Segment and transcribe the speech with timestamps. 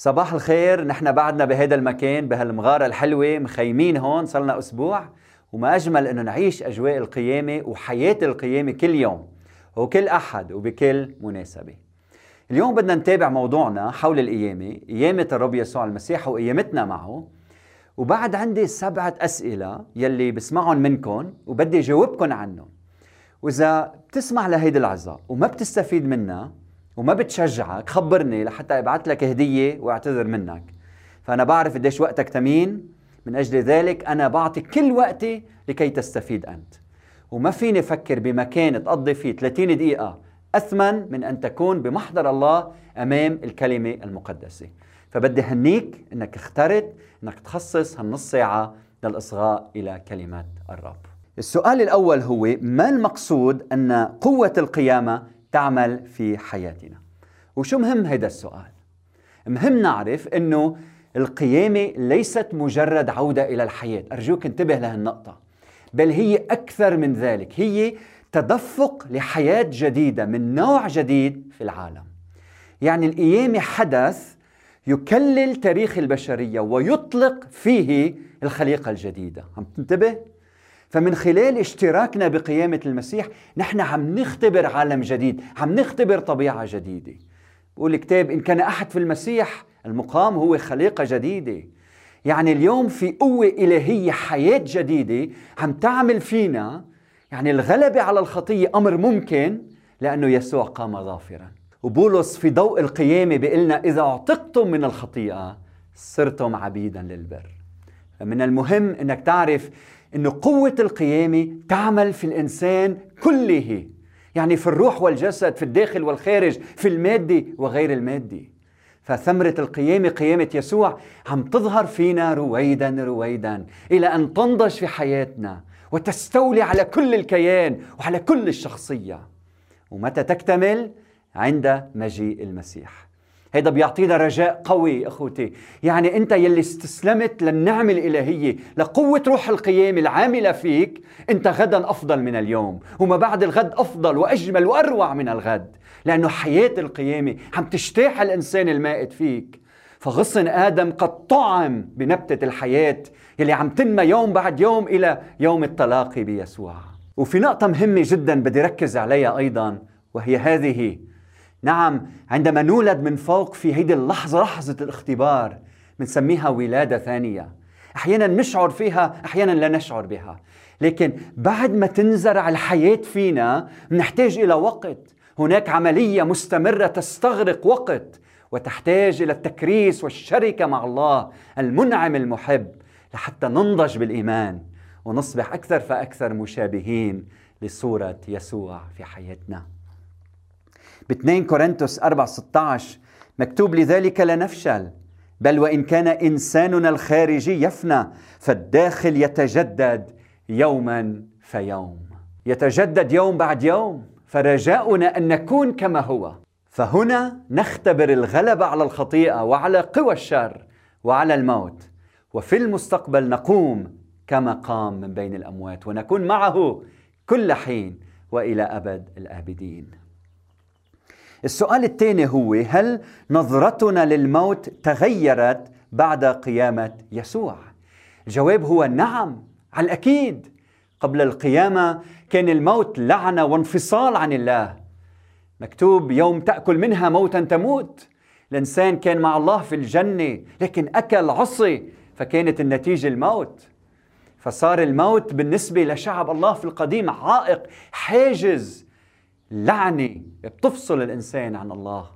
[0.00, 0.84] صباح الخير.
[0.84, 5.08] نحن بعدنا بهذا المكان بهالمغارة الحلوة مخيمين هون صلنا أسبوع
[5.52, 9.28] وما أجمل أنه نعيش أجواء القيامة وحياة القيامة كل يوم
[9.76, 11.74] وكل أحد وبكل مناسبة.
[12.50, 17.28] اليوم بدنا نتابع موضوعنا حول القيامة قيامة الرب يسوع المسيح وقيامتنا معه.
[17.96, 22.68] وبعد عندي سبعة أسئلة يلي بسمعهم منكم وبدي جاوبكم عنهم.
[23.42, 26.52] وإذا بتسمع لهيدي العظة وما بتستفيد منها
[26.98, 30.62] وما بتشجعك خبرني لحتى أبعث لك هدية وأعتذر منك.
[31.22, 32.88] فأنا بعرف قديش وقتك ثمين
[33.26, 36.74] من أجل ذلك أنا بعطي كل وقتي لكي تستفيد أنت.
[37.30, 40.18] وما فيني أفكر بمكان تقضي فيه 30 دقيقة
[40.54, 44.68] أثمن من أن تكون بمحضر الله أمام الكلمة المقدسة.
[45.10, 46.94] فبدي هنيك إنك اخترت
[47.24, 51.06] إنك تخصص هالنص ساعة للإصغاء إلى كلمات الرب.
[51.38, 56.96] السؤال الأول هو ما المقصود أن قوة القيامة تعمل في حياتنا.
[57.56, 58.70] وشو مهم هذا السؤال؟
[59.46, 60.76] مهم نعرف إنه
[61.16, 64.04] القيامة ليست مجرد عودة إلى الحياة.
[64.12, 65.38] أرجوك انتبه لهالنقطة.
[65.94, 67.52] بل هي أكثر من ذلك.
[67.56, 67.94] هي
[68.32, 72.04] تدفق لحياة جديدة من نوع جديد في العالم.
[72.82, 74.34] يعني القيامه حدث
[74.86, 79.44] يكلل تاريخ البشرية ويطلق فيه الخليقة الجديدة.
[79.56, 80.18] عم تنتبه؟
[80.88, 87.12] فمن خلال اشتراكنا بقيامة المسيح نحن عم نختبر عالم جديد عم نختبر طبيعة جديدة.
[87.76, 91.64] بقول الكتاب إن كان أحد في المسيح المقام هو خليقة جديدة.
[92.24, 96.84] يعني اليوم في قوة إلهية حياة جديدة عم تعمل فينا
[97.32, 99.62] يعني الغلبة على الخطية أمر ممكن
[100.00, 101.50] لأنه يسوع قام ظافرا.
[101.82, 105.58] وبولس في ضوء القيامة بيقلنا إذا اعتقتم من الخطيئة
[105.94, 107.46] صرتم عبيدا للبر.
[108.20, 109.70] فمن المهم أنك تعرف
[110.16, 113.86] أن قوة القيامة تعمل في الإنسان كله
[114.34, 118.40] يعني في الروح والجسد في الداخل والخارج في المادة وغير المادة.
[119.02, 126.62] فثمرة القيامة قيامة يسوع عم تظهر فينا رويدا رويدا إلى أن تنضج في حياتنا وتستولي
[126.62, 129.20] على كل الكيان وعلى كل الشخصية.
[129.90, 130.90] ومتى تكتمل؟
[131.34, 133.07] عند مجيء المسيح.
[133.54, 135.52] هيدا بيعطينا رجاء قوي إخوتي.
[135.82, 142.36] يعني أنت يلي استسلمت للنعمة الإلهية لقوة روح القيامة العاملة فيك أنت غدا أفضل من
[142.36, 142.80] اليوم.
[142.98, 145.76] وما بعد الغد أفضل وأجمل وأروع من الغد.
[146.04, 149.60] لأنه حياة القيامة عم تجتاح الإنسان المائت فيك.
[149.98, 153.02] فغصن آدم قد طعم بنبتة الحياة
[153.38, 156.74] يلي عم تنمى يوم بعد يوم إلى يوم التلاقي بيسوع.
[157.16, 159.78] وفي نقطة مهمة جدا بدي ركز عليها أيضا
[160.14, 160.98] وهي هذه
[161.62, 165.58] نعم عندما نولد من فوق في هيدي اللحظة لحظة الاختبار
[165.98, 167.48] بنسميها ولادة ثانية.
[167.96, 170.40] أحيانا نشعر فيها أحيانا لا نشعر بها.
[170.80, 174.98] لكن بعد ما تنزرع الحياة فينا نحتاج إلى وقت.
[175.38, 178.20] هناك عملية مستمرة تستغرق وقت
[178.52, 182.66] وتحتاج إلى التكريس والشركة مع الله المنعم المحب
[183.14, 184.62] لحتى ننضج بالإيمان
[185.04, 187.28] ونصبح أكثر فأكثر مشابهين
[187.62, 189.77] لصورة يسوع في حياتنا.
[191.08, 192.98] ب 2 كورنثوس 4 16
[193.38, 194.90] مكتوب لذلك لا نفشل
[195.40, 198.04] بل وإن كان إنساننا الخارجي يفنى
[198.38, 200.10] فالداخل يتجدد
[200.48, 201.98] يوما فيوم.
[202.46, 206.34] يتجدد يوم بعد يوم فرجاؤنا أن نكون كما هو.
[206.70, 210.64] فهنا نختبر الغلبه على الخطيئة وعلى قوى الشر
[211.04, 211.88] وعلى الموت.
[212.32, 216.82] وفي المستقبل نقوم كما قام من بين الأموات ونكون معه
[217.26, 218.00] كل حين
[218.32, 219.90] وإلى أبد الآبدين.
[221.44, 223.00] السؤال الثاني هو هل
[223.30, 227.56] نظرتنا للموت تغيرت بعد قيامة يسوع؟
[228.26, 230.46] الجواب هو نعم على الأكيد.
[231.00, 232.00] قبل القيامة
[232.30, 234.76] كان الموت لعنة وانفصال عن الله.
[235.60, 238.08] مكتوب يوم تأكل منها موتا تموت.
[238.52, 243.68] الإنسان كان مع الله في الجنة لكن أكل عصي فكانت النتيجة الموت.
[244.38, 247.62] فصار الموت بالنسبة لشعب الله في القديم عائق
[247.92, 248.87] حاجز.
[249.50, 252.10] لعنة بتفصل الإنسان عن الله.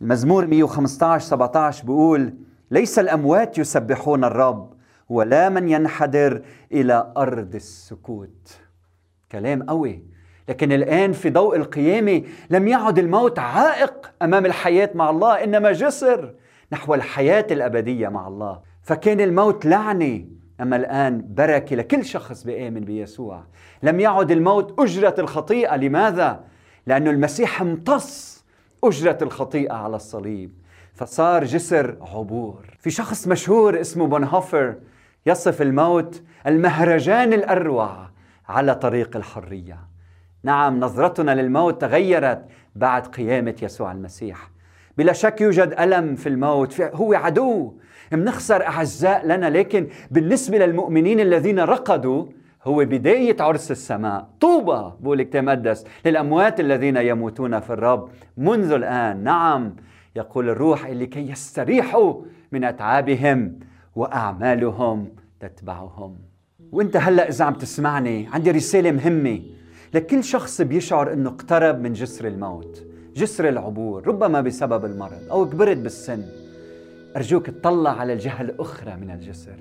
[0.00, 2.34] المزمور 115 17 بيقول
[2.70, 4.74] ليس الأموات يسبحون الرب
[5.08, 8.58] ولا من ينحدر إلى أرض السكوت.
[9.32, 10.04] كلام قوي.
[10.48, 16.34] لكن الآن في ضوء القيامة لم يعد الموت عائق أمام الحياة مع الله إنما جسر
[16.72, 18.60] نحو الحياة الأبدية مع الله.
[18.82, 20.24] فكان الموت لعنة
[20.64, 23.44] أما الآن بركة لكل شخص بيآمن بيسوع.
[23.82, 25.76] لم يعد الموت أجرة الخطيئة.
[25.76, 26.44] لماذا؟
[26.86, 28.44] لأن المسيح امتص
[28.84, 30.52] أجرة الخطيئة على الصليب.
[30.94, 32.76] فصار جسر عبور.
[32.78, 34.74] في شخص مشهور اسمه بونهوفر
[35.26, 38.10] يصف الموت المهرجان الأروع
[38.48, 39.78] على طريق الحرية.
[40.42, 42.44] نعم نظرتنا للموت تغيرت
[42.74, 44.50] بعد قيامة يسوع المسيح.
[44.98, 46.80] بلا شك يوجد ألم في الموت.
[46.80, 47.74] هو عدو
[48.12, 52.26] منخسر أعزاء لنا لكن بالنسبة للمؤمنين الذين رقدوا
[52.64, 54.28] هو بداية عرس السماء.
[54.40, 58.08] طوبى بقول المقدس للأموات الذين يموتون في الرب.
[58.36, 59.76] منذ الآن نعم
[60.16, 62.14] يقول الروح لكي يستريحوا
[62.52, 63.58] من أتعابهم
[63.96, 65.08] وأعمالهم
[65.40, 66.16] تتبعهم.
[66.72, 69.42] وإنت هلأ إذا عم تسمعني عندي رسالة مهمة.
[69.94, 72.82] لكل شخص بيشعر إنه اقترب من جسر الموت
[73.16, 76.43] جسر العبور ربما بسبب المرض أو كبرت بالسن.
[77.16, 79.56] أرجوك اطلع على الجهة الأخرى من الجسر.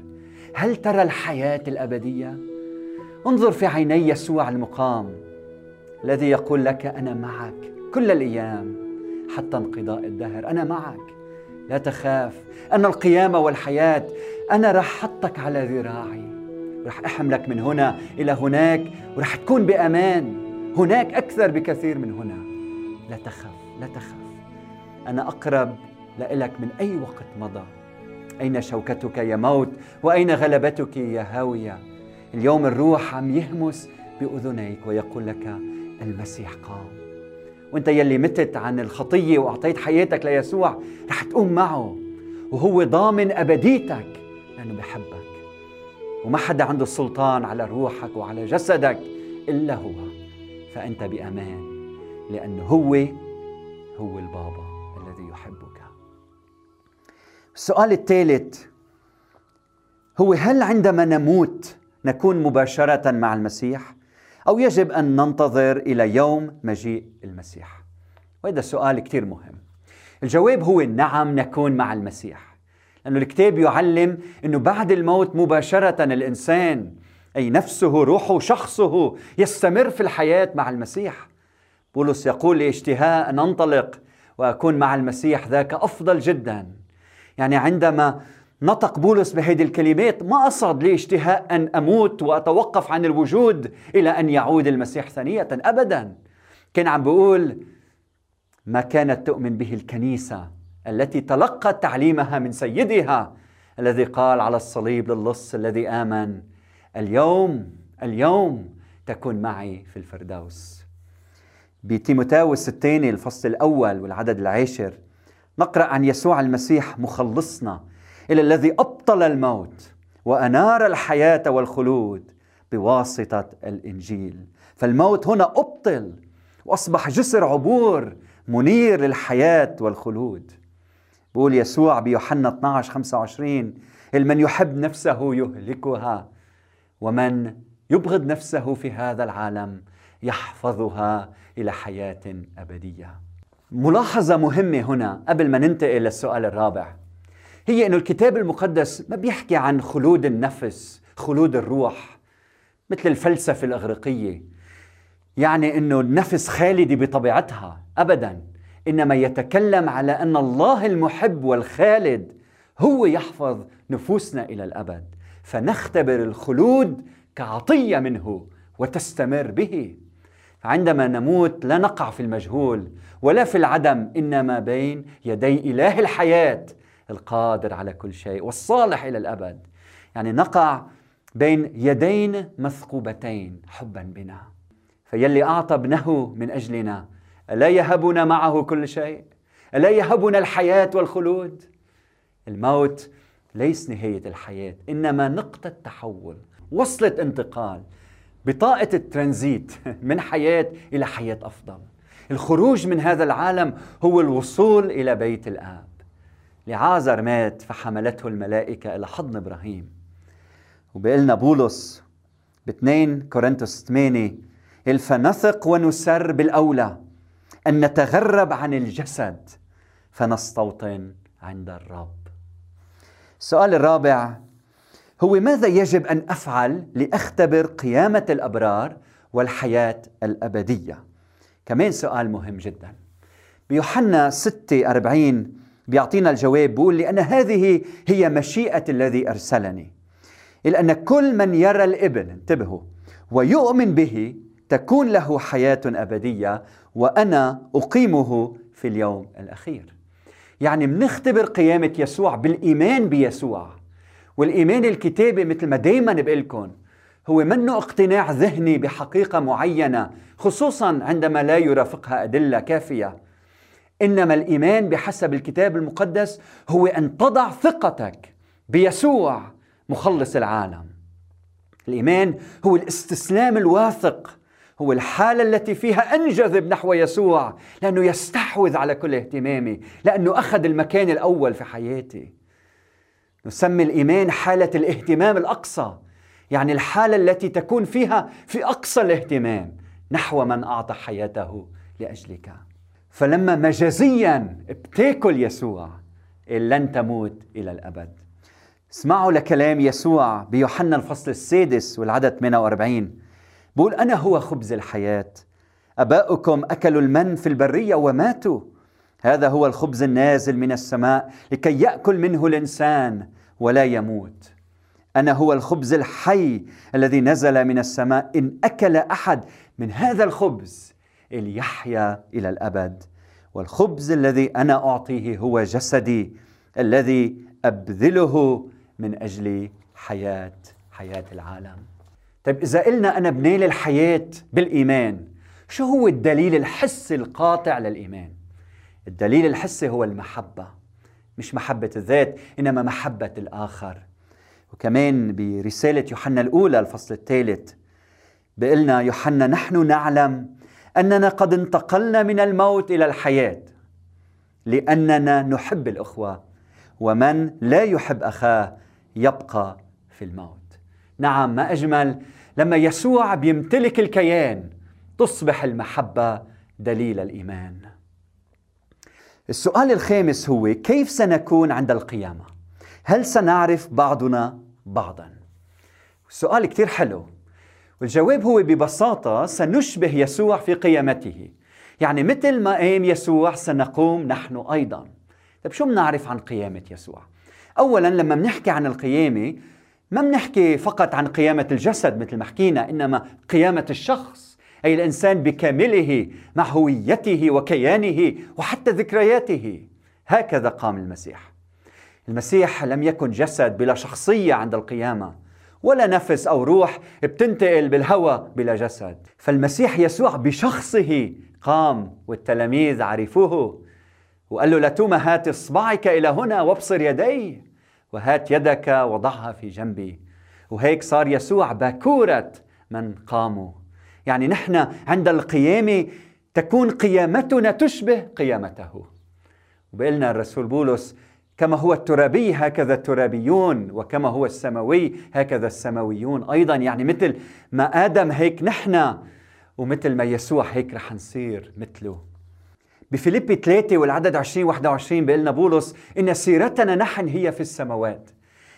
[0.56, 2.38] هل ترى الحياة الأبدية؟
[3.28, 5.10] انظر في عيني يسوع المقام
[6.04, 8.76] الذي يقول لك أنا معك كل الأيام
[9.38, 10.48] حتى انقضاء الدهر.
[10.48, 11.14] أنا معك
[11.70, 12.34] لا تخاف.
[12.74, 14.08] أن القيامة والحياة
[14.52, 16.24] أنا رح حطك على ذراعي.
[16.86, 18.82] رح أحملك من هنا إلى هناك
[19.18, 20.36] ورح تكون بأمان.
[20.78, 22.38] هناك أكثر بكثير من هنا.
[23.10, 24.16] لا تخف لا تخف
[25.08, 25.76] أنا أقرب
[26.20, 27.64] لإلك من أي وقت مضى.
[28.42, 29.70] أين شوكتك يا موت؟
[30.04, 31.80] وأين غلبتك يا هاوية؟
[32.34, 33.90] اليوم الروح عم يهمس
[34.22, 35.58] بأذنيك ويقول لك
[36.02, 36.88] المسيح قام.
[37.74, 40.80] وأنت يلي متت عن الخطية وأعطيت حياتك ليسوع
[41.10, 41.98] رح تقوم معه.
[42.52, 44.08] وهو ضامن أبديتك
[44.58, 45.24] لأنه بحبك.
[46.26, 49.00] وما حدا عنده السلطان على روحك وعلى جسدك
[49.50, 49.92] إلا هو.
[50.76, 51.74] فأنت بأمان
[52.32, 52.96] لأنه هو
[53.98, 54.64] هو البابا
[54.98, 55.63] الذي يحبك.
[57.56, 58.66] السؤال الثالث
[60.18, 63.96] هو هل عندما نموت نكون مباشرة مع المسيح؟
[64.48, 67.84] أو يجب أن ننتظر إلى يوم مجيء المسيح؟
[68.44, 69.56] وهذا سؤال كثير مهم.
[70.24, 72.58] الجواب هو نعم نكون مع المسيح.
[73.06, 76.94] لأنه الكتاب يعلم أنه بعد الموت مباشرة الإنسان
[77.36, 81.28] أي نفسه روحه شخصه يستمر في الحياة مع المسيح.
[81.96, 84.02] بولس يقول لاشتهاء أن أنطلق
[84.38, 86.83] وأكون مع المسيح ذاك أفضل جدا.
[87.38, 88.22] يعني عندما
[88.62, 94.30] نطق بولس بهذه الكلمات ما قصد لي اشتهاء أن أموت وأتوقف عن الوجود إلى أن
[94.30, 96.16] يعود المسيح ثانية أبدا.
[96.74, 97.66] كان عم بيقول
[98.66, 100.50] ما كانت تؤمن به الكنيسة
[100.88, 103.34] التي تلقت تعليمها من سيدها
[103.80, 106.42] الذي قال على الصليب للص الذي آمن
[106.96, 107.70] اليوم
[108.04, 108.70] اليوم
[109.06, 110.84] تكون معي في الفردوس
[111.84, 114.94] بتيموتاوس الثاني الفصل الأول والعدد العاشر
[115.60, 117.84] نقرأ عن يسوع المسيح مخلصنا
[118.30, 119.92] إلى الذي أبطل الموت
[120.26, 122.32] وأنار الحياة والخلود
[122.72, 124.46] بواسطة الإنجيل.
[124.76, 126.14] فالموت هنا أبطل
[126.66, 128.16] وأصبح جسر عبور
[128.48, 130.52] منير للحياة والخلود.
[131.36, 133.74] بقول يسوع بيوحنا 12 25
[134.14, 136.30] من يحب نفسه يهلكها
[137.02, 137.56] ومن
[137.90, 139.84] يبغض نفسه في هذا العالم
[140.24, 142.22] يحفظها إلى حياة
[142.58, 143.20] أبدية.
[143.74, 146.96] ملاحظة مهمة هنا قبل ما ننتقل للسؤال الرابع.
[147.68, 152.20] هي إنه الكتاب المقدس ما بيحكي عن خلود النفس خلود الروح
[152.90, 154.44] مثل الفلسفة الإغريقية.
[155.38, 158.42] يعني إنه النفس خالدة بطبيعتها ابدا
[158.88, 162.32] إنما يتكلم على أن الله المحب والخالد
[162.80, 165.04] هو يحفظ نفوسنا إلى الأبد.
[165.44, 167.02] فنختبر الخلود
[167.36, 168.48] كعطية منه
[168.80, 169.96] وتستمر به.
[170.64, 176.66] عندما نموت لا نقع في المجهول ولا في العدم إنما بين يدي إله الحياة
[177.10, 179.68] القادر على كل شيء والصالح إلى الأبد.
[180.16, 180.82] يعني نقع
[181.36, 184.42] بين يدين مثقوبتين حبا بنا.
[185.06, 187.06] فيلي أعطى ابنه من أجلنا
[187.50, 189.24] ألا يهبنا معه كل شيء؟
[189.76, 191.64] ألا يهبنا الحياة والخلود؟
[192.48, 193.10] الموت
[193.56, 196.38] ليس نهاية الحياة إنما نقطة تحول
[196.72, 197.84] وصلة انتقال.
[198.46, 199.72] بطاقة الترانزيت
[200.02, 201.80] من حياة إلى حياة أفضل.
[202.32, 203.74] الخروج من هذا العالم
[204.04, 205.88] هو الوصول إلى بيت الآب.
[206.68, 209.90] لعازر مات فحملته الملائكة إلى حضن إبراهيم.
[210.94, 212.04] وبيقلنا بولس
[212.68, 214.36] ب 2 كورنثوس 8
[214.98, 216.98] فنثق ونسر بالأولى
[217.68, 219.50] أن نتغرب عن الجسد
[220.12, 222.16] فنستوطن عند الرب.
[223.40, 224.38] السؤال الرابع
[225.22, 228.98] هو ماذا يجب أن أفعل لأختبر قيامة الأبرار
[229.34, 231.04] والحياة الأبدية؟
[231.66, 232.96] كمان سؤال مهم جدا.
[233.70, 235.52] بيوحنا 6 40
[235.88, 239.92] بيعطينا الجواب بيقول لأن هذه هي مشيئة الذي أرسلني.
[240.66, 242.82] إلا أن كل من يرى الابن انتبهوا
[243.32, 244.36] ويؤمن به
[244.70, 246.64] تكون له حياة أبدية
[246.96, 249.94] وأنا أقيمه في اليوم الأخير.
[250.62, 253.83] يعني منختبر قيامة يسوع بالإيمان بيسوع.
[254.38, 256.72] والإيمان الكتابي مثل ما دايما بقلكم
[257.28, 263.18] هو منه اقتناع ذهني بحقيقة معينة خصوصا عندما لا يرافقها أدلة كافية.
[264.02, 268.34] إنما الإيمان بحسب الكتاب المقدس هو أن تضع ثقتك
[268.70, 269.42] بيسوع
[269.90, 270.86] مخلص العالم.
[271.88, 272.36] الإيمان
[272.66, 274.38] هو الاستسلام الواثق
[274.82, 281.10] هو الحالة التي فيها أنجذب نحو يسوع لأنه يستحوذ على كل اهتمامي لأنه أخذ المكان
[281.10, 282.43] الأول في حياتي.
[283.46, 285.94] نسمي الإيمان حالة الاهتمام الأقصى.
[286.52, 289.78] يعني الحالة التي تكون فيها في أقصى الاهتمام
[290.12, 291.68] نحو من أعطى حياته
[292.00, 292.54] لأجلك.
[293.10, 295.90] فلما مجازيا بتاكل يسوع
[296.50, 298.10] لن تموت إلى الأبد.
[298.92, 303.20] اسمعوا لكلام يسوع بيوحنا الفصل السادس والعدد 48
[303.76, 305.34] بقول أنا هو خبز الحياة
[306.00, 308.62] أباؤكم أكلوا المن في البرية وماتوا
[309.24, 313.28] هذا هو الخبز النازل من السماء لكي يأكل منه الإنسان
[313.60, 314.52] ولا يموت.
[315.16, 316.66] أنا هو الخبز الحي
[316.96, 318.32] الذي نزل من السماء.
[318.36, 319.44] إن أكل أحد
[319.80, 320.94] من هذا الخبز
[321.32, 323.04] ليحيا إلى الأبد.
[323.54, 326.34] والخبز الذي أنا أعطيه هو جسدي
[326.80, 328.66] الذي أبذله
[329.00, 330.54] من أجل حياة
[330.92, 331.78] حياة العالم.
[332.44, 335.28] طيب إذا قلنا أنا بنال الحياة بالإيمان
[335.70, 338.30] شو هو الدليل الحسي القاطع للإيمان؟
[339.08, 340.68] الدليل الحسي هو المحبة
[341.38, 344.02] مش محبة الذات إنما محبة الآخر.
[344.74, 347.74] وكمان برسالة يوحنا الأولى الفصل الثالث
[348.58, 350.50] بقلنا يوحنا نحن نعلم
[350.98, 353.62] أننا قد انتقلنا من الموت إلى الحياة
[354.66, 356.44] لأننا نحب الأخوة
[357.00, 358.78] ومن لا يحب أخاه
[359.16, 359.78] يبقى
[360.10, 360.58] في الموت.
[361.20, 362.22] نعم ما أجمل
[362.58, 364.70] لما يسوع بيمتلك الكيان
[365.18, 366.42] تصبح المحبة
[366.80, 367.93] دليل الإيمان.
[369.50, 372.46] السؤال الخامس هو كيف سنكون عند القيامة؟
[373.04, 375.30] هل سنعرف بعضنا بعضا؟
[376.30, 377.26] السؤال كثير حلو
[378.02, 381.50] والجواب هو ببساطة سنشبه يسوع في قيامته
[382.02, 385.08] يعني مثل ما قام يسوع سنقوم نحن أيضا
[385.64, 387.22] طيب شو بنعرف عن قيامة يسوع؟
[387.80, 389.56] أولا لما بنحكي عن القيامة
[390.12, 394.53] ما بنحكي فقط عن قيامة الجسد مثل ما حكينا إنما قيامة الشخص
[394.86, 399.88] أي الإنسان بكامله مع هويته وكيانه وحتى ذكرياته.
[400.28, 401.54] هكذا قام المسيح.
[402.30, 405.36] المسيح لم يكن جسد بلا شخصية عند القيامة
[405.84, 409.18] ولا نفس أو روح بتنتقل بالهوى بلا جسد.
[409.38, 413.84] فالمسيح يسوع بشخصه قام والتلاميذ عرفوه
[414.50, 417.62] وقال له لتوما هات إصبعك إلى هنا وابصر يدي.
[418.12, 420.20] وهات يدك وضعها في جنبي.
[420.70, 422.52] وهيك صار يسوع باكورة
[422.92, 423.83] من قاموا.
[424.26, 426.08] يعني نحن عند القيامة
[426.54, 429.06] تكون قيامتنا تشبه قيامته.
[429.94, 431.16] وبقلنا الرسول بولس
[431.58, 436.76] كما هو الترابي هكذا الترابيون وكما هو السماوي هكذا السماويون أيضا.
[436.76, 437.36] يعني مثل
[437.72, 439.18] ما آدم هيك نحن
[439.78, 442.34] ومثل ما يسوع هيك رح نصير مثله.
[443.12, 448.30] بفيليبي 3 والعدد 20 21 بيقول لنا بولس إن سيرتنا نحن هي في السماوات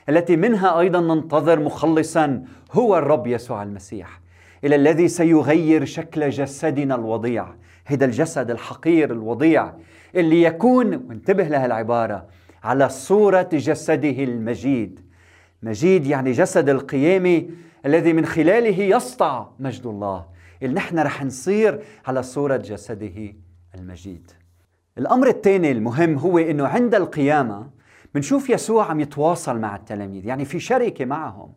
[0.10, 4.25] التي منها أيضا ننتظر مخلصا هو الرب يسوع المسيح.
[4.66, 7.48] إلى الذي سيغير شكل جسدنا الوضيع.
[7.86, 9.74] هذا الجسد الحقير الوضيع
[10.16, 12.28] اللي يكون وانتبه لها العبارة
[12.64, 15.00] على صورة جسده المجيد.
[15.64, 17.44] مجيد يعني جسد القيامة
[17.86, 20.26] الذي من خلاله يسطع مجد الله.
[20.64, 23.34] اللي نحن رح نصير على صورة جسده
[23.76, 24.32] المجيد.
[24.98, 27.70] الأمر الثاني المهم هو أنه عند القيامة
[28.16, 31.54] بنشوف يسوع عم يتواصل مع التلاميذ يعني في شركة معهم.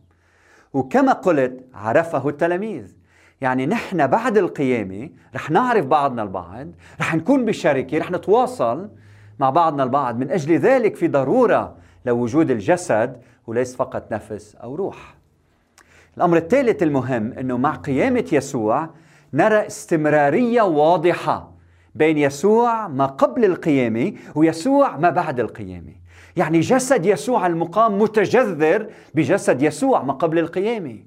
[0.73, 2.98] وكما قلت عرفه التلاميذ.
[3.41, 6.67] يعني نحن بعد القيامة رح نعرف بعضنا البعض
[7.01, 8.91] رح نكون بشركة رح نتواصل
[9.39, 11.77] مع بعضنا البعض من أجل ذلك في ضرورة
[12.07, 13.17] لوجود الجسد
[13.47, 15.15] وليس فقط نفس أو روح.
[16.17, 18.91] الأمر الثالث المهم أنه مع قيامة يسوع
[19.35, 21.51] نرى استمرارية واضحة
[21.95, 25.93] بين يسوع ما قبل القيامة ويسوع ما بعد القيامة.
[26.37, 30.99] يعني جسد يسوع المقام متجذر بجسد يسوع ما قبل القيامة.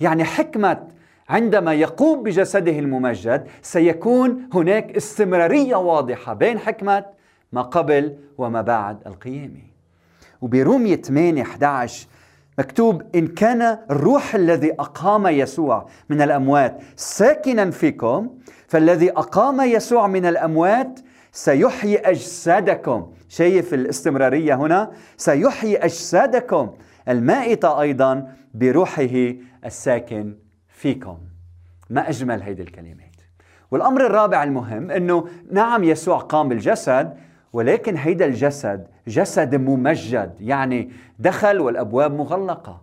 [0.00, 0.88] يعني حكمة
[1.30, 7.04] عندما يقوم بجسده الممجد سيكون هناك استمرارية واضحة بين حكمة
[7.52, 9.60] ما قبل وما بعد القيامة
[10.40, 12.06] وبرومية 8 11
[12.58, 18.30] مكتوب إن كان الروح الذي أقام يسوع من الأموات ساكنا فيكم
[18.68, 21.00] فالذي أقام يسوع من الأموات
[21.32, 23.12] سيحيي أجسادكم.
[23.28, 26.70] شايف الاستمرارية هنا؟ سيحيي أجسادكم
[27.08, 29.34] المائتة أيضا بروحه
[29.64, 30.34] الساكن
[30.80, 31.18] فيكم.
[31.90, 33.16] ما أجمل هذه الكلمات.
[33.70, 37.16] والأمر الرابع المهم أنه نعم يسوع قام بالجسد
[37.52, 42.82] ولكن هيدا الجسد جسد ممجد يعني دخل والأبواب مغلقة.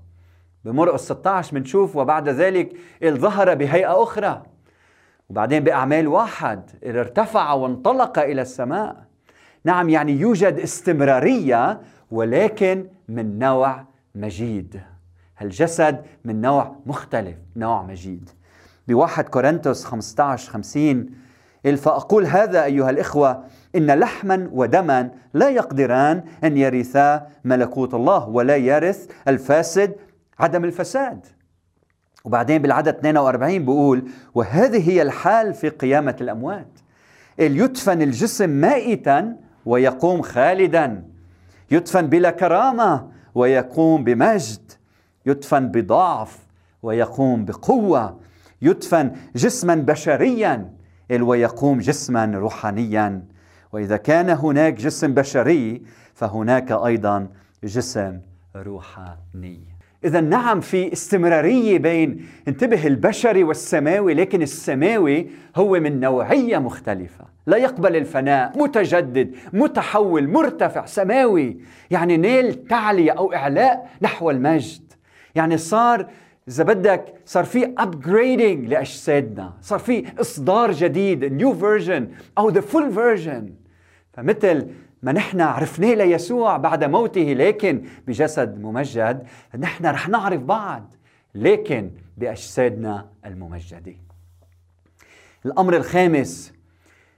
[0.66, 4.44] بمرقس 16 بنشوف وبعد ذلك ظهر بهيئة أخرى.
[5.30, 8.96] وبعدين بأعمال واحد ارتفع وانطلق إلى السماء.
[9.63, 13.86] نعم يعني يوجد استمرارية ولكن من نوع
[14.16, 14.82] مجيد.
[15.38, 18.29] هالجسد من نوع مختلف نوع مجيد.
[18.88, 21.10] بواحد كورنثوس 15 50
[21.77, 23.44] فأقول هذا أيها الإخوة
[23.75, 29.96] إن لحما ودما لا يقدران أن يرثا ملكوت الله ولا يرث الفاسد
[30.39, 31.25] عدم الفساد.
[32.24, 36.79] وبعدين بالعدد 42 بيقول وهذه هي الحال في قيامة الأموات.
[37.39, 41.03] يدفن الجسم مائتا ويقوم خالدا
[41.72, 44.72] يدفن بلا كرامة ويقوم بمجد.
[45.28, 46.38] يدفن بضعف
[46.84, 48.20] ويقوم بقوة.
[48.62, 50.74] يدفن جسما بشريا
[51.12, 53.24] ويقوم جسما روحانيا.
[53.72, 55.82] وإذا كان هناك جسم بشري
[56.14, 57.28] فهناك أيضا
[57.64, 58.20] جسم
[58.56, 59.60] روحاني.
[60.06, 67.26] اذا نعم في استمرارية بين انتبه البشري والسماوي لكن السماوي هو من نوعية مختلفة.
[67.48, 71.58] لا يقبل الفناء متجدد متحول مرتفع سماوي.
[71.92, 74.87] يعني نيل تعليه أو إعلاء نحو المجد.
[75.36, 76.08] يعني صار
[76.48, 82.92] إذا بدك صار في upgrading لأجسادنا صار في إصدار جديد new version أو the full
[82.92, 83.54] version
[84.14, 84.68] فمثل
[85.04, 90.96] ما نحن عرفناه ليسوع بعد موته لكن بجسد ممجد نحن رح نعرف بعض
[91.36, 93.96] لكن بأجسادنا الممجدة.
[95.46, 96.54] الأمر الخامس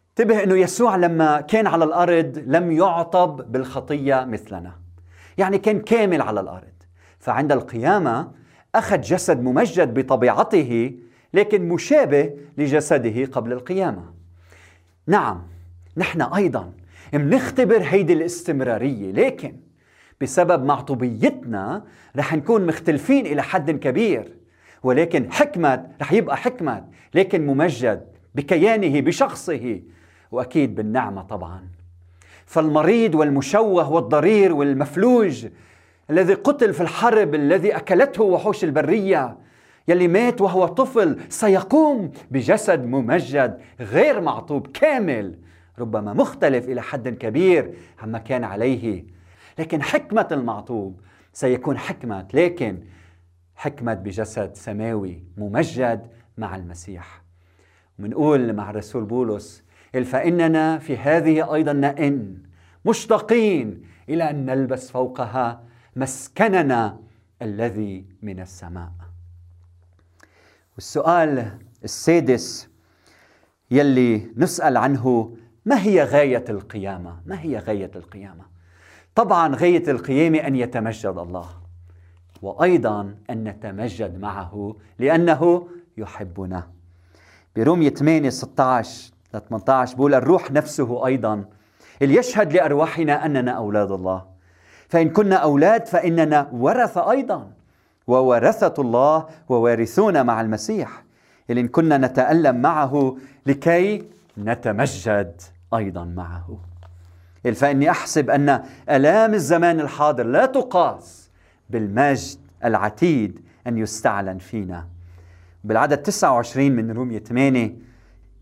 [0.10, 4.72] انتبه إنه يسوع لما كان على الأرض لم يعطب بالخطية مثلنا.
[5.38, 6.79] يعني كان كامل على الأرض.
[7.20, 8.32] فعند القيامة
[8.76, 10.94] أخذ جسد ممجد بطبيعته
[11.34, 14.14] لكن مشابه لجسده قبل القيامة.
[15.08, 15.42] نعم
[15.98, 16.72] نحن أيضا
[17.14, 19.56] منختبر هيدي الاستمرارية لكن
[20.22, 21.84] بسبب معطوبيتنا
[22.16, 24.34] رح نكون مختلفين إلى حد كبير
[24.84, 29.82] ولكن حكمة رح يبقى حكمة لكن ممجد بكيانه بشخصه
[30.32, 31.68] وأكيد بالنعمة طبعا.
[32.46, 35.48] فالمريض والمشوه والضرير والمفلوج
[36.10, 39.38] الذي قتل في الحرب الذي أكلته وحوش البرية.
[39.88, 45.40] يلي مات وهو طفل سيقوم بجسد ممجد غير معطوب كامل.
[45.80, 49.06] ربما مختلف إلى حد كبير عما كان عليه.
[49.60, 51.02] لكن حكمة المعطوب
[51.34, 52.80] سيكون حكمة لكن
[53.56, 57.22] حكمة بجسد سماوي ممجد مع المسيح.
[58.00, 59.64] ومنقول مع الرسول بولس
[60.04, 62.38] فإننا في هذه أيضا نئن
[62.86, 65.69] مشتاقين إلى أن نلبس فوقها
[66.00, 67.00] مسكننا
[67.42, 68.92] الذي من السماء.
[70.76, 72.70] والسؤال السادس
[73.72, 78.46] يلي نسأل عنه ما هي غاية القيامة؟ ما هي غاية القيامة؟
[79.16, 81.50] طبعا غاية القيامه أن يتمجد الله
[82.42, 86.72] وأيضا أن نتمجد معه لأنه يحبنا.
[87.56, 91.46] برومية 8 16 ل 18 بقول الروح نفسه أيضا
[92.02, 94.39] اللي يشهد لأرواحنا أننا أولاد الله.
[94.90, 97.52] فإن كنا أولاد فإننا ورثة أيضا.
[98.08, 101.04] وورثة الله ووارثون مع المسيح.
[101.52, 104.04] إن كنا نتألم معه لكي
[104.38, 105.42] نتمجد
[105.74, 106.58] أيضا معه.
[107.54, 111.30] فإني أحسب أن ألام الزمان الحاضر لا تقاس
[111.70, 114.86] بالمجد العتيد أن يستعلن فينا.
[115.64, 117.76] بالعدد 29 من رومية 8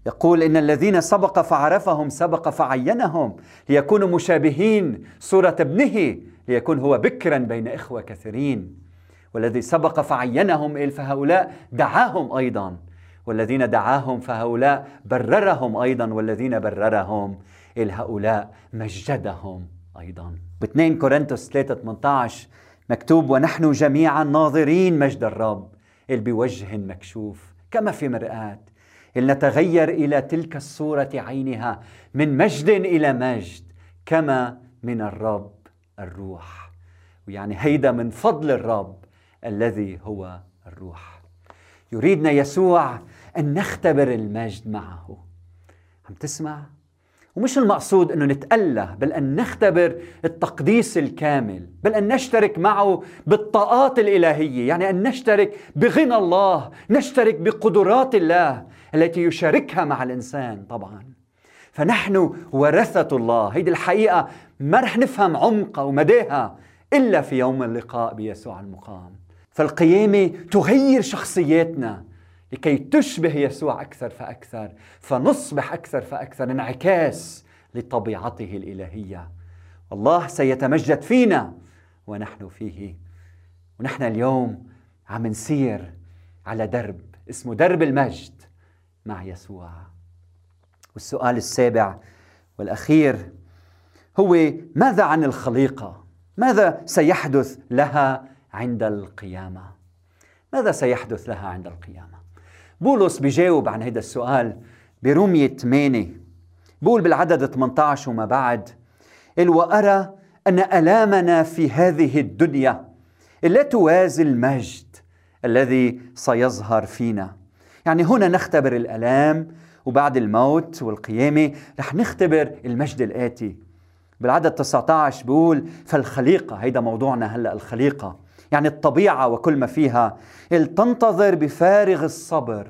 [0.06, 3.36] يقول إن الذين سبق فعرفهم سبق فعينهم
[3.70, 8.88] ليكونوا مشابهين صورة ابنه ليكون هو بكرا بين إخوة كثيرين.
[9.34, 12.78] والذي سبق فعينهم فهؤلاء دعاهم أيضا.
[13.26, 16.14] والذين دعاهم فهؤلاء بررهم أيضا.
[16.14, 17.40] والذين بررهم
[17.78, 19.68] هؤلاء مجدهم
[20.00, 20.36] أيضا.
[20.62, 22.48] ب 2 كورنثوس 3 18
[22.90, 25.70] مكتوب ونحن جميعا ناظرين مجد الرب.
[26.10, 28.60] بوجه مكشوف كما في مرآة.
[29.18, 31.80] نتغير إلى تلك الصورة عينها
[32.14, 33.64] من مجد إلى مجد
[34.06, 35.57] كما من الرب.
[36.00, 36.72] الروح.
[37.28, 38.96] ويعني هيدا من فضل الرب
[39.46, 41.22] الذي هو الروح.
[41.92, 43.00] يريدنا يسوع
[43.38, 45.26] أن نختبر المجد معه.
[46.10, 46.64] عم تسمع؟
[47.36, 54.68] ومش المقصود إنه نتأله بل أن نختبر التقديس الكامل بل أن نشترك معه بالطاقات الإلهية
[54.68, 61.17] يعني أن نشترك بغنى الله نشترك بقدرات الله التي يشاركها مع الإنسان طبعا.
[61.78, 63.48] فنحن ورثة الله.
[63.48, 66.58] هيدي الحقيقة ما رح نفهم عمقها ومداها
[66.94, 69.16] إلا في يوم اللقاء بيسوع المقام.
[69.52, 72.06] فالقيامة تغير شخصياتنا
[72.52, 79.32] لكي تشبه يسوع أكثر فأكثر فنصبح أكثر فأكثر انعكاس لطبيعته الإلهية.
[79.92, 81.54] الله سيتمجد فينا
[82.08, 82.96] ونحن فيه.
[83.80, 84.68] ونحن اليوم
[85.10, 85.94] عم نسير
[86.46, 88.42] على درب اسمه درب المجد
[89.06, 89.97] مع يسوع.
[90.98, 91.96] والسؤال السابع
[92.60, 93.32] والأخير
[94.20, 96.04] هو ماذا عن الخليقة؟
[96.38, 99.62] ماذا سيحدث لها عند القيامة؟
[100.54, 102.18] ماذا سيحدث لها عند القيامة؟
[102.82, 104.62] بولس بيجاوب عن هذا السؤال
[105.04, 106.08] برومية 8
[106.82, 108.70] بقول بالعدد 18 وما بعد
[109.38, 110.14] قال وأرى
[110.48, 112.90] أن ألامنا في هذه الدنيا
[113.44, 114.96] لا توازي المجد
[115.46, 117.36] الذي سيظهر فينا
[117.86, 119.48] يعني هنا نختبر الألام
[119.88, 123.56] وبعد الموت والقيامة رح نختبر المجد الآتي.
[124.20, 128.20] بالعدد 19 بيقول فالخليقة هيدا موضوعنا هلأ الخليقة.
[128.52, 130.18] يعني الطبيعة وكل ما فيها.
[130.50, 132.68] تنتظر بفارغ الصبر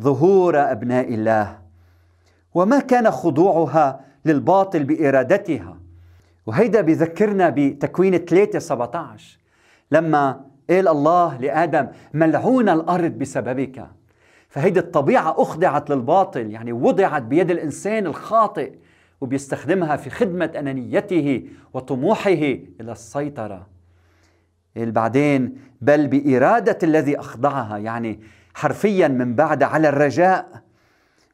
[0.00, 1.58] ظهور أبناء الله.
[2.54, 5.76] وما كان خضوعها للباطل بإرادتها.
[6.46, 9.38] وهيدا بذكرنا بتكوين 3 17
[9.90, 13.86] لما قال الله لآدم ملعون الأرض بسببك.
[14.52, 18.72] فهيدي الطبيعة أخضعت للباطل يعني وضعت بيد الإنسان الخاطئ
[19.20, 22.30] وبيستخدمها في خدمة أنانيته وطموحه
[22.80, 23.66] إلى السيطرة.
[24.76, 28.20] بعدين؟ بل بإرادة الذي أخضعها يعني
[28.54, 30.62] حرفيا من بعد على الرجاء.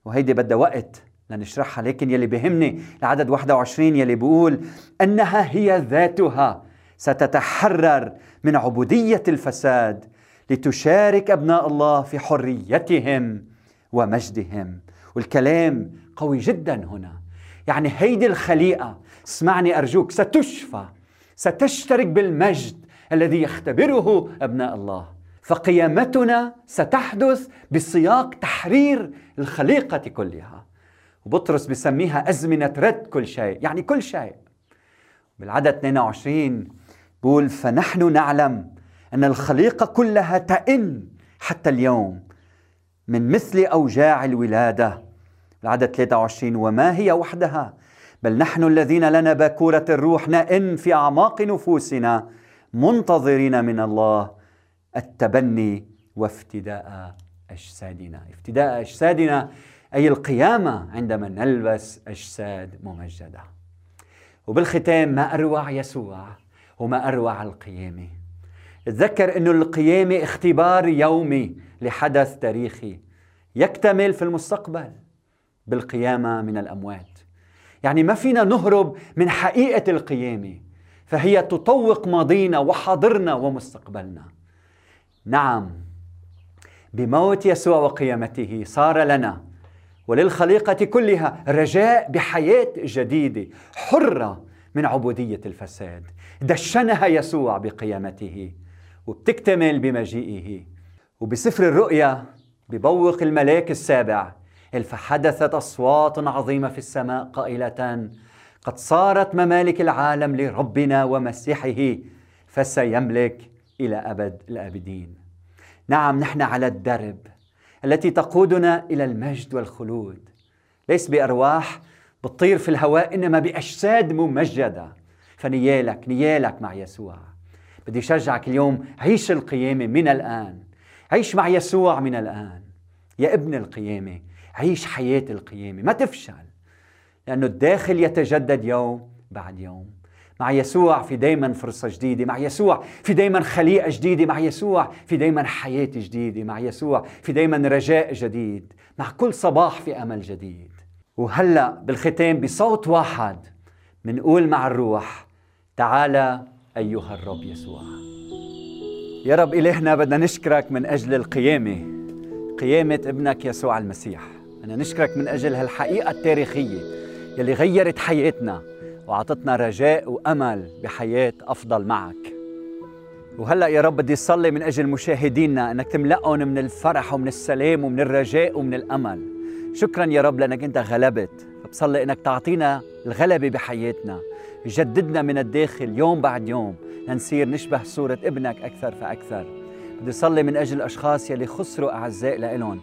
[0.05, 4.61] وهيدي بدها وقت لنشرحها لكن يلي بهمني العدد 21 يلي بيقول
[5.01, 6.63] أنها هي ذاتها
[6.97, 8.13] ستتحرر
[8.45, 10.05] من عبودية الفساد
[10.51, 13.45] لتشارك أبناء الله في حريتهم
[13.93, 14.81] ومجدهم.
[15.15, 17.13] والكلام قوي جدا هنا.
[17.67, 20.85] يعني هيدي الخليقة اسمعني أرجوك ستشفى
[21.37, 25.09] ستشترك بالمجد الذي يختبره أبناء الله.
[25.43, 30.65] فقيامتنا ستحدث بسياق تحرير الخليقة كلها.
[31.25, 34.35] وبطرس بسميها أزمنة رد كل شيء يعني كل شيء.
[35.39, 36.69] بالعدد 22
[37.23, 38.78] بقول فنحن نعلم
[39.15, 41.05] أن الخليقة كلها تئن
[41.41, 42.23] حتى اليوم
[43.09, 45.03] من مثل أوجاع الولادة.
[45.63, 47.75] العدد 23 وما هي وحدها؟
[48.23, 52.29] بل نحن الذين لنا باكورة الروح نئن في أعماق نفوسنا
[52.75, 54.31] منتظرين من الله
[54.97, 57.15] التبني وافتداء
[57.51, 58.23] أجسادنا.
[58.33, 59.51] افتداء أجسادنا
[59.95, 63.41] أي القيامة عندما نلبس أجساد ممجدة.
[64.47, 66.27] وبالختام ما أروع يسوع
[66.79, 68.18] وما أروع القيامة؟
[68.89, 73.01] تذكر أن القيامة اختبار يومي لحدث تاريخي
[73.57, 74.93] يكتمل في المستقبل
[75.67, 77.19] بالقيامة من الأموات.
[77.83, 80.61] يعني ما فينا نهرب من حقيقة القيامة
[81.07, 84.25] فهي تطوق ماضينا وحاضرنا ومستقبلنا.
[85.25, 85.71] نعم
[86.93, 89.45] بموت يسوع وقيامته صار لنا
[90.07, 93.47] وللخليقة كلها رجاء بحياة جديدة
[93.77, 96.05] حرة من عبودية الفساد.
[96.43, 98.53] دشنها يسوع بقيامته.
[99.09, 100.67] وبتكتمل بمجيئه.
[101.21, 102.25] وبسفر الرؤيا
[102.69, 104.35] ببوق الملاك السابع
[104.85, 108.11] فحدثت أصوات عظيمة في السماء قائلة
[108.65, 111.97] قد صارت ممالك العالم لربنا ومسيحه
[112.47, 115.15] فسيملك إلى أبد الآبدين.
[115.89, 117.27] نعم نحن على الدرب
[117.85, 120.29] التي تقودنا إلى المجد والخلود.
[120.89, 121.81] ليس بأرواح
[122.25, 124.97] بتطير في الهواء إنما بأجساد ممجدة.
[125.37, 127.38] فنيالك نيالك مع يسوع.
[127.89, 130.59] بدي شجعك اليوم عيش القيامة من الآن.
[131.11, 132.63] عيش مع يسوع من الآن.
[133.19, 134.21] يا ابن القيامة
[134.55, 135.83] عيش حياة القيامة.
[135.83, 136.33] ما تفشل
[137.27, 139.91] لأنه الداخل يتجدد يوم بعد يوم.
[140.41, 142.25] مع يسوع في دايما فرصة جديدة.
[142.25, 144.27] مع يسوع في دايما خليقة جديدة.
[144.27, 146.43] مع يسوع في دايما حياة جديدة.
[146.43, 148.73] مع يسوع في دايما رجاء جديد.
[148.99, 150.71] مع كل صباح في أمل جديد.
[151.17, 153.47] وهلأ بالختام بصوت واحد
[154.05, 155.27] منقول مع الروح
[155.77, 157.81] تعالى أيها الرب يسوع.
[159.25, 161.79] يا رب إلهنا بدنا نشكرك من أجل القيامة
[162.61, 164.29] قيامة ابنك يسوع المسيح.
[164.63, 166.81] بدنا نشكرك من أجل هالحقيقة التاريخية
[167.39, 168.63] يلي غيرت حياتنا
[169.07, 172.35] وأعطتنا رجاء وأمل بحياة أفضل معك.
[173.39, 178.01] وهلأ يا رب بدي صلي من أجل مشاهدينا أنك تملأهم من الفرح ومن السلام ومن
[178.01, 179.21] الرجاء ومن الأمل.
[179.75, 181.47] شكرا يا رب لأنك أنت غلبت.
[181.71, 184.21] بصلي أنك تعطينا الغلبة بحياتنا.
[184.67, 186.75] جددنا من الداخل يوم بعد يوم
[187.09, 189.47] لنصير نشبه صورة ابنك أكثر فأكثر.
[190.01, 192.81] بدي صلي من أجل الأشخاص يلي خسروا أعزاء لإلهم.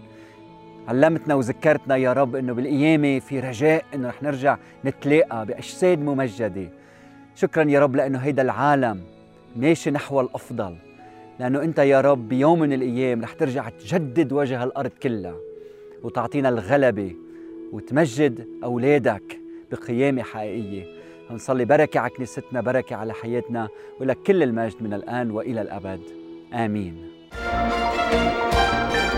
[0.87, 6.69] علمتنا وذكرتنا يا رب إنه بالقيامه في رجاء إنه رح نرجع نتلاقى بأجساد ممجدة.
[7.35, 9.01] شكرا يا رب لأنه هيدا العالم
[9.55, 10.75] ماشي نحو الأفضل.
[11.39, 15.35] لأنه أنت يا رب بيوم من الأيام رح ترجع تجدد وجه الأرض كلها
[16.03, 17.15] وتعطينا الغلبة
[17.71, 19.39] وتمجد أولادك
[19.71, 21.04] بقيامة حقيقية.
[21.31, 24.93] نصلي بركة على كنيستنا بركة على حياتنا ولك كل المجد من
[25.61, 26.01] الأبد.
[26.53, 27.11] آمين.
[27.31, 29.14] thank you